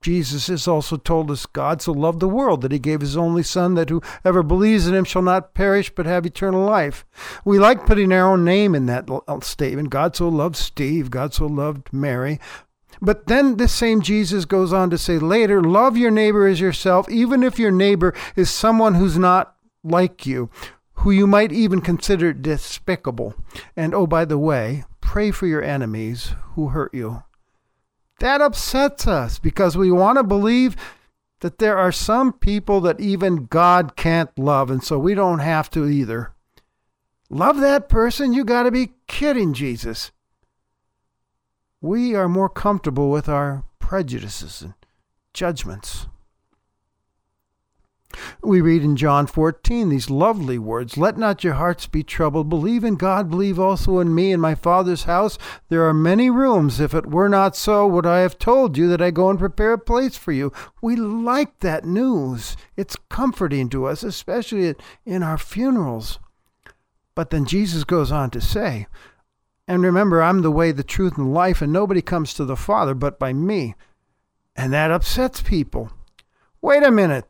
Jesus 0.07 0.47
has 0.47 0.69
also 0.69 0.97
told 0.97 1.33
us 1.33 1.47
God 1.47 1.83
so 1.83 1.91
loved 1.91 2.21
the 2.21 2.29
world 2.29 2.61
that 2.61 2.71
he 2.71 2.79
gave 2.79 3.01
his 3.01 3.17
only 3.17 3.43
Son, 3.43 3.75
that 3.75 3.89
whoever 3.89 4.45
believes 4.45 4.87
in 4.87 4.95
him 4.95 5.05
shall 5.05 5.23
not 5.23 5.53
perish 5.53 5.93
but 5.93 6.07
have 6.07 6.25
eternal 6.25 6.65
life. 6.65 7.05
We 7.45 7.59
like 7.59 7.87
putting 7.87 8.13
our 8.13 8.33
own 8.33 8.45
name 8.45 8.77
in 8.77 8.87
that 8.87 9.09
statement. 9.43 9.91
God 9.91 10.15
so 10.15 10.29
loved 10.29 10.55
Steve, 10.55 11.11
God 11.11 11.35
so 11.35 11.47
loved 11.47 11.93
Mary. 11.93 12.39
But 13.01 13.27
then 13.27 13.57
this 13.57 13.73
same 13.73 14.01
Jesus 14.01 14.45
goes 14.45 14.73
on 14.73 14.91
to 14.91 14.99
say 14.99 15.19
later, 15.19 15.63
love 15.63 15.97
your 15.97 16.11
neighbor 16.11 16.47
as 16.47 16.61
yourself, 16.61 17.11
even 17.11 17.43
if 17.43 17.59
your 17.59 17.71
neighbor 17.71 18.15
is 18.35 18.51
someone 18.51 18.95
who's 18.95 19.19
not 19.19 19.55
like 19.85 20.27
you, 20.27 20.51
who 20.95 21.11
you 21.11 21.27
might 21.27 21.53
even 21.53 21.81
consider 21.81 22.33
despicable. 22.33 23.35
And 23.77 23.95
oh, 23.95 24.07
by 24.07 24.25
the 24.25 24.39
way, 24.39 24.85
pray 25.01 25.31
for 25.31 25.47
your 25.47 25.63
enemies 25.63 26.35
who 26.55 26.69
hurt 26.69 26.95
you. 26.95 27.23
That 28.21 28.41
upsets 28.41 29.07
us 29.07 29.39
because 29.39 29.77
we 29.77 29.91
want 29.91 30.17
to 30.17 30.23
believe 30.23 30.75
that 31.41 31.59
there 31.59 31.77
are 31.77 31.93
some 31.93 32.33
people 32.33 32.81
that 32.81 32.99
even 32.99 33.47
God 33.47 33.95
can't 33.95 34.37
love, 34.39 34.71
and 34.71 34.83
so 34.83 34.99
we 34.99 35.15
don't 35.15 35.41
have 35.41 35.71
to 35.71 35.87
either. 35.87 36.33
Love 37.29 37.59
that 37.59 37.89
person? 37.89 38.33
You 38.33 38.45
got 38.45 38.63
to 38.63 38.71
be 38.71 38.93
kidding, 39.07 39.53
Jesus. 39.53 40.13
We 41.81 42.15
are 42.15 42.29
more 42.29 42.49
comfortable 42.49 43.11
with 43.11 43.29
our 43.29 43.65
prejudices 43.79 44.63
and 44.63 44.75
judgments. 45.33 46.07
We 48.43 48.61
read 48.61 48.83
in 48.83 48.97
John 48.97 49.27
14 49.27 49.89
these 49.89 50.09
lovely 50.09 50.59
words 50.59 50.97
Let 50.97 51.19
not 51.19 51.45
your 51.45 51.55
hearts 51.55 51.87
be 51.87 52.03
troubled. 52.03 52.49
Believe 52.49 52.85
in 52.85 52.95
God, 52.97 53.29
believe 53.29 53.59
also 53.59 53.99
in 53.99 54.15
me. 54.15 54.33
In 54.33 54.41
my 54.41 54.55
Father's 54.55 55.05
house 55.05 55.37
there 55.69 55.85
are 55.85 55.93
many 55.93 56.31
rooms. 56.31 56.81
If 56.81 56.95
it 56.95 57.07
were 57.07 57.29
not 57.29 57.57
so, 57.57 57.87
would 57.87 58.07
I 58.07 58.21
have 58.21 58.39
told 58.39 58.79
you 58.79 58.89
that 58.89 59.03
I 59.03 59.11
go 59.11 59.29
and 59.29 59.39
prepare 59.39 59.75
a 59.75 59.79
place 59.79 60.17
for 60.17 60.33
you? 60.33 60.53
We 60.81 60.97
like 60.97 61.61
that 61.61 61.85
news. 61.85 62.57
It's 62.77 62.97
comforting 63.11 63.69
to 63.71 63.87
us, 63.87 64.03
especially 64.03 64.75
in 65.05 65.23
our 65.23 65.39
funerals. 65.39 66.19
But 67.15 67.31
then 67.31 67.45
Jesus 67.45 67.85
goes 67.85 68.13
on 68.13 68.31
to 68.31 68.41
say, 68.41 68.87
And 69.69 69.83
remember, 69.83 70.23
I'm 70.23 70.43
the 70.43 70.51
way, 70.51 70.73
the 70.73 70.85
truth, 70.85 71.19
and 71.19 71.35
life, 71.35 71.61
and 71.61 71.73
nobody 71.73 72.03
comes 72.03 72.35
to 72.35 72.45
the 72.45 72.57
Father 72.57 72.95
but 72.95 73.19
by 73.19 73.33
me. 73.33 73.75
And 74.55 74.73
that 74.73 74.91
upsets 74.91 75.43
people. 75.43 75.91
Wait 76.63 76.83
a 76.83 76.91
minute. 76.91 77.25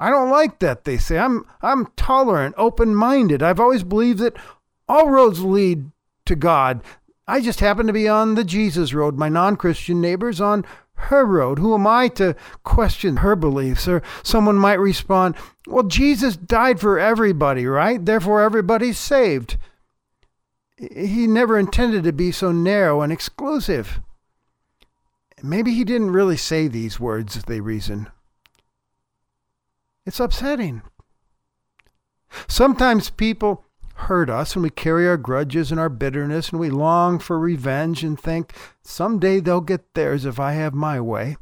I 0.00 0.10
don't 0.10 0.30
like 0.30 0.58
that, 0.60 0.84
they 0.84 0.96
say. 0.96 1.18
I'm, 1.18 1.44
I'm 1.62 1.88
tolerant, 1.96 2.54
open 2.56 2.94
minded. 2.94 3.42
I've 3.42 3.60
always 3.60 3.82
believed 3.82 4.20
that 4.20 4.36
all 4.88 5.08
roads 5.08 5.42
lead 5.42 5.90
to 6.26 6.36
God. 6.36 6.82
I 7.26 7.40
just 7.40 7.60
happen 7.60 7.86
to 7.86 7.92
be 7.92 8.08
on 8.08 8.34
the 8.34 8.44
Jesus 8.44 8.94
road. 8.94 9.18
My 9.18 9.28
non 9.28 9.56
Christian 9.56 10.00
neighbor's 10.00 10.40
on 10.40 10.64
her 10.94 11.24
road. 11.24 11.58
Who 11.58 11.74
am 11.74 11.86
I 11.86 12.08
to 12.08 12.34
question 12.64 13.18
her 13.18 13.36
beliefs? 13.36 13.86
Or 13.86 14.02
someone 14.22 14.56
might 14.56 14.80
respond, 14.80 15.36
Well, 15.66 15.84
Jesus 15.84 16.36
died 16.36 16.80
for 16.80 16.98
everybody, 16.98 17.66
right? 17.66 18.04
Therefore, 18.04 18.40
everybody's 18.40 18.98
saved. 18.98 19.56
He 20.78 21.26
never 21.26 21.58
intended 21.58 22.04
to 22.04 22.12
be 22.12 22.30
so 22.30 22.52
narrow 22.52 23.02
and 23.02 23.12
exclusive. 23.12 24.00
Maybe 25.42 25.74
he 25.74 25.84
didn't 25.84 26.12
really 26.12 26.36
say 26.36 26.68
these 26.68 27.00
words, 27.00 27.42
they 27.44 27.60
reason. 27.60 28.08
It's 30.06 30.20
upsetting. 30.20 30.82
Sometimes 32.46 33.10
people 33.10 33.64
hurt 33.94 34.30
us 34.30 34.54
and 34.54 34.62
we 34.62 34.70
carry 34.70 35.08
our 35.08 35.16
grudges 35.16 35.70
and 35.70 35.80
our 35.80 35.88
bitterness 35.88 36.50
and 36.50 36.60
we 36.60 36.70
long 36.70 37.18
for 37.18 37.38
revenge 37.38 38.04
and 38.04 38.18
think 38.18 38.52
someday 38.80 39.40
they'll 39.40 39.60
get 39.60 39.94
theirs 39.94 40.24
if 40.24 40.38
I 40.38 40.52
have 40.52 40.74
my 40.74 41.00
way. 41.00 41.36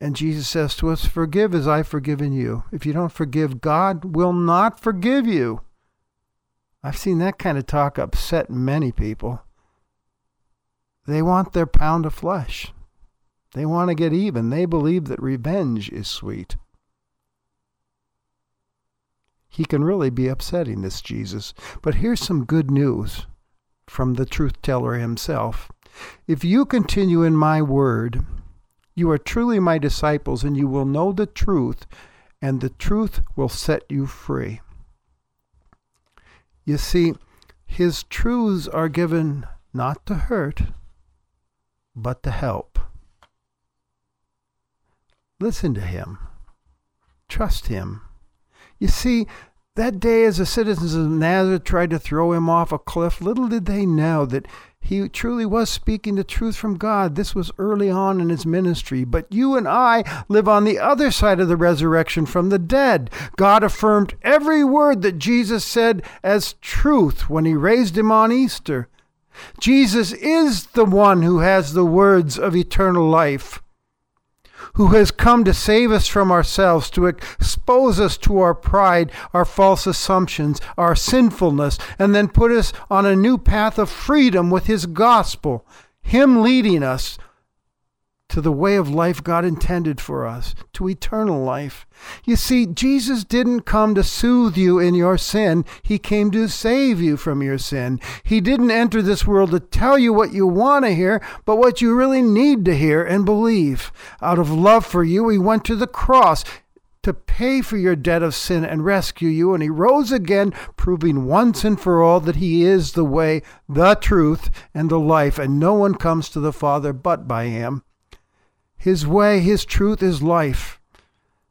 And 0.00 0.14
Jesus 0.14 0.46
says 0.46 0.76
to 0.76 0.90
us, 0.90 1.04
Forgive 1.04 1.54
as 1.54 1.66
I've 1.66 1.88
forgiven 1.88 2.32
you. 2.32 2.62
If 2.70 2.86
you 2.86 2.92
don't 2.92 3.10
forgive, 3.10 3.60
God 3.60 4.16
will 4.16 4.32
not 4.32 4.78
forgive 4.78 5.26
you. 5.26 5.62
I've 6.82 6.96
seen 6.96 7.18
that 7.18 7.38
kind 7.38 7.58
of 7.58 7.66
talk 7.66 7.98
upset 7.98 8.50
many 8.50 8.92
people. 8.92 9.42
They 11.06 11.22
want 11.22 11.52
their 11.52 11.66
pound 11.66 12.06
of 12.06 12.14
flesh. 12.14 12.72
They 13.54 13.66
want 13.66 13.88
to 13.88 13.94
get 13.94 14.12
even. 14.12 14.50
They 14.50 14.66
believe 14.66 15.06
that 15.06 15.22
revenge 15.22 15.90
is 15.90 16.06
sweet 16.06 16.56
he 19.58 19.64
can 19.64 19.82
really 19.82 20.10
be 20.10 20.28
upsetting, 20.28 20.82
this 20.82 21.00
Jesus. 21.00 21.52
But 21.82 21.96
here's 21.96 22.20
some 22.20 22.44
good 22.44 22.70
news 22.70 23.26
from 23.88 24.14
the 24.14 24.24
truth 24.24 24.62
teller 24.62 24.94
himself. 24.94 25.72
If 26.28 26.44
you 26.44 26.64
continue 26.64 27.24
in 27.24 27.34
my 27.34 27.60
word, 27.60 28.24
you 28.94 29.10
are 29.10 29.18
truly 29.18 29.58
my 29.58 29.78
disciples, 29.78 30.44
and 30.44 30.56
you 30.56 30.68
will 30.68 30.84
know 30.84 31.10
the 31.10 31.26
truth, 31.26 31.86
and 32.40 32.60
the 32.60 32.68
truth 32.68 33.22
will 33.34 33.48
set 33.48 33.82
you 33.88 34.06
free. 34.06 34.60
You 36.68 36.76
see, 36.76 37.14
his 37.64 38.02
truths 38.02 38.68
are 38.68 38.90
given 38.90 39.46
not 39.72 40.04
to 40.04 40.14
hurt, 40.14 40.64
but 41.96 42.22
to 42.24 42.30
help. 42.30 42.78
Listen 45.40 45.72
to 45.72 45.80
him. 45.80 46.18
Trust 47.26 47.68
him. 47.68 48.02
You 48.78 48.88
see, 48.88 49.26
that 49.78 50.00
day 50.00 50.24
as 50.24 50.38
the 50.38 50.46
citizens 50.46 50.94
of 50.94 51.08
Nazareth 51.08 51.62
tried 51.62 51.90
to 51.90 52.00
throw 52.00 52.32
him 52.32 52.50
off 52.50 52.72
a 52.72 52.78
cliff, 52.78 53.20
little 53.20 53.46
did 53.46 53.66
they 53.66 53.86
know 53.86 54.26
that 54.26 54.46
he 54.80 55.08
truly 55.08 55.46
was 55.46 55.70
speaking 55.70 56.16
the 56.16 56.24
truth 56.24 56.56
from 56.56 56.76
God. 56.76 57.14
This 57.14 57.32
was 57.34 57.52
early 57.58 57.88
on 57.88 58.20
in 58.20 58.28
his 58.28 58.44
ministry. 58.44 59.04
But 59.04 59.32
you 59.32 59.56
and 59.56 59.68
I 59.68 60.02
live 60.28 60.48
on 60.48 60.64
the 60.64 60.78
other 60.78 61.10
side 61.10 61.38
of 61.38 61.48
the 61.48 61.56
resurrection 61.56 62.26
from 62.26 62.48
the 62.48 62.58
dead. 62.58 63.10
God 63.36 63.62
affirmed 63.62 64.14
every 64.22 64.64
word 64.64 65.02
that 65.02 65.18
Jesus 65.18 65.64
said 65.64 66.02
as 66.24 66.54
truth 66.54 67.30
when 67.30 67.44
he 67.44 67.54
raised 67.54 67.96
him 67.96 68.10
on 68.10 68.32
Easter. 68.32 68.88
Jesus 69.60 70.12
is 70.12 70.66
the 70.68 70.86
one 70.86 71.22
who 71.22 71.38
has 71.38 71.72
the 71.72 71.84
words 71.84 72.36
of 72.36 72.56
eternal 72.56 73.08
life 73.08 73.62
who 74.74 74.88
has 74.88 75.10
come 75.10 75.44
to 75.44 75.54
save 75.54 75.90
us 75.90 76.06
from 76.06 76.30
ourselves, 76.30 76.90
to 76.90 77.06
expose 77.06 78.00
us 78.00 78.16
to 78.18 78.38
our 78.38 78.54
pride, 78.54 79.12
our 79.32 79.44
false 79.44 79.86
assumptions, 79.86 80.60
our 80.76 80.94
sinfulness, 80.94 81.78
and 81.98 82.14
then 82.14 82.28
put 82.28 82.52
us 82.52 82.72
on 82.90 83.06
a 83.06 83.16
new 83.16 83.38
path 83.38 83.78
of 83.78 83.90
freedom 83.90 84.50
with 84.50 84.66
His 84.66 84.86
gospel, 84.86 85.66
Him 86.00 86.42
leading 86.42 86.82
us 86.82 87.18
to 88.28 88.40
the 88.40 88.52
way 88.52 88.76
of 88.76 88.90
life 88.90 89.24
God 89.24 89.44
intended 89.44 90.00
for 90.00 90.26
us, 90.26 90.54
to 90.74 90.88
eternal 90.88 91.42
life. 91.42 91.86
You 92.24 92.36
see, 92.36 92.66
Jesus 92.66 93.24
didn't 93.24 93.62
come 93.62 93.94
to 93.94 94.02
soothe 94.02 94.56
you 94.56 94.78
in 94.78 94.94
your 94.94 95.16
sin, 95.16 95.64
He 95.82 95.98
came 95.98 96.30
to 96.32 96.48
save 96.48 97.00
you 97.00 97.16
from 97.16 97.42
your 97.42 97.58
sin. 97.58 98.00
He 98.22 98.40
didn't 98.40 98.70
enter 98.70 99.02
this 99.02 99.26
world 99.26 99.50
to 99.52 99.60
tell 99.60 99.98
you 99.98 100.12
what 100.12 100.32
you 100.32 100.46
want 100.46 100.84
to 100.84 100.94
hear, 100.94 101.22
but 101.44 101.56
what 101.56 101.80
you 101.80 101.94
really 101.94 102.22
need 102.22 102.64
to 102.66 102.76
hear 102.76 103.02
and 103.02 103.24
believe. 103.24 103.90
Out 104.20 104.38
of 104.38 104.50
love 104.50 104.84
for 104.84 105.02
you, 105.02 105.28
He 105.28 105.38
went 105.38 105.64
to 105.64 105.76
the 105.76 105.86
cross 105.86 106.44
to 107.02 107.14
pay 107.14 107.62
for 107.62 107.78
your 107.78 107.96
debt 107.96 108.22
of 108.22 108.34
sin 108.34 108.66
and 108.66 108.84
rescue 108.84 109.30
you. 109.30 109.54
And 109.54 109.62
he 109.62 109.70
rose 109.70 110.12
again, 110.12 110.52
proving 110.76 111.24
once 111.24 111.64
and 111.64 111.80
for 111.80 112.02
all 112.02 112.20
that 112.20 112.36
he 112.36 112.64
is 112.64 112.92
the 112.92 113.04
way, 113.04 113.40
the 113.66 113.94
truth, 113.94 114.50
and 114.74 114.90
the 114.90 115.00
life, 115.00 115.38
and 115.38 115.58
no 115.58 115.72
one 115.72 115.94
comes 115.94 116.28
to 116.28 116.40
the 116.40 116.52
Father 116.52 116.92
but 116.92 117.26
by 117.26 117.46
him. 117.46 117.82
His 118.78 119.06
way, 119.06 119.40
His 119.40 119.64
truth 119.64 120.02
is 120.02 120.22
life. 120.22 120.80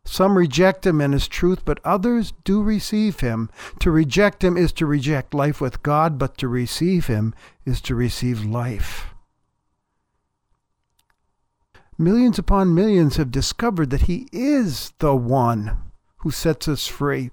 Some 0.05 0.37
reject 0.37 0.85
Him 0.85 1.01
and 1.01 1.13
His 1.13 1.27
truth, 1.27 1.65
but 1.65 1.81
others 1.83 2.33
do 2.45 2.63
receive 2.63 3.19
Him. 3.19 3.49
To 3.79 3.91
reject 3.91 4.43
Him 4.43 4.55
is 4.55 4.71
to 4.73 4.85
reject 4.85 5.33
life 5.33 5.59
with 5.59 5.83
God, 5.83 6.17
but 6.17 6.37
to 6.37 6.47
receive 6.47 7.07
Him 7.07 7.35
is 7.65 7.81
to 7.81 7.95
receive 7.95 8.45
life. 8.45 9.13
Millions 11.97 12.39
upon 12.39 12.73
millions 12.73 13.17
have 13.17 13.31
discovered 13.31 13.89
that 13.89 14.03
He 14.03 14.27
is 14.31 14.93
the 14.99 15.15
one 15.15 15.77
who 16.19 16.31
sets 16.31 16.67
us 16.67 16.87
free 16.87 17.31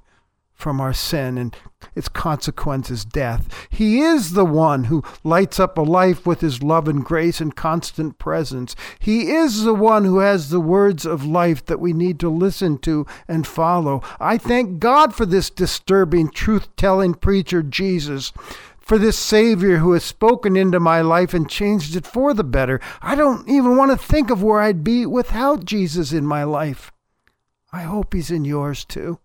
from 0.54 0.80
our 0.80 0.92
sin 0.92 1.36
and 1.36 1.54
its 1.94 2.08
consequences, 2.08 3.04
death. 3.04 3.66
He 3.68 4.00
is 4.00 4.32
the 4.32 4.44
one 4.44 4.84
who 4.84 5.02
lights 5.22 5.60
up 5.60 5.76
a 5.76 5.82
life 5.82 6.26
with 6.26 6.40
his 6.40 6.62
love 6.62 6.88
and 6.88 7.04
grace 7.04 7.40
and 7.40 7.54
constant 7.54 8.18
presence. 8.18 8.74
He 8.98 9.32
is 9.32 9.64
the 9.64 9.74
one 9.74 10.04
who 10.04 10.20
has 10.20 10.48
the 10.48 10.60
words 10.60 11.04
of 11.04 11.26
life 11.26 11.64
that 11.66 11.80
we 11.80 11.92
need 11.92 12.18
to 12.20 12.28
listen 12.28 12.78
to 12.78 13.06
and 13.28 13.46
follow. 13.46 14.02
I 14.18 14.38
thank 14.38 14.78
God 14.78 15.14
for 15.14 15.26
this 15.26 15.50
disturbing, 15.50 16.30
truth 16.30 16.74
telling 16.76 17.14
preacher, 17.14 17.62
Jesus. 17.62 18.32
For 18.78 18.98
this 18.98 19.18
Savior 19.18 19.78
who 19.78 19.92
has 19.92 20.04
spoken 20.04 20.56
into 20.56 20.78
my 20.78 21.00
life 21.00 21.32
and 21.32 21.48
changed 21.48 21.96
it 21.96 22.06
for 22.06 22.34
the 22.34 22.44
better. 22.44 22.80
I 23.00 23.14
don't 23.14 23.48
even 23.48 23.78
want 23.78 23.90
to 23.90 23.96
think 23.96 24.30
of 24.30 24.42
where 24.42 24.60
I'd 24.60 24.84
be 24.84 25.06
without 25.06 25.64
Jesus 25.64 26.12
in 26.12 26.26
my 26.26 26.44
life. 26.44 26.92
I 27.72 27.82
hope 27.82 28.12
He's 28.12 28.30
in 28.30 28.44
yours 28.44 28.84
too. 28.84 29.18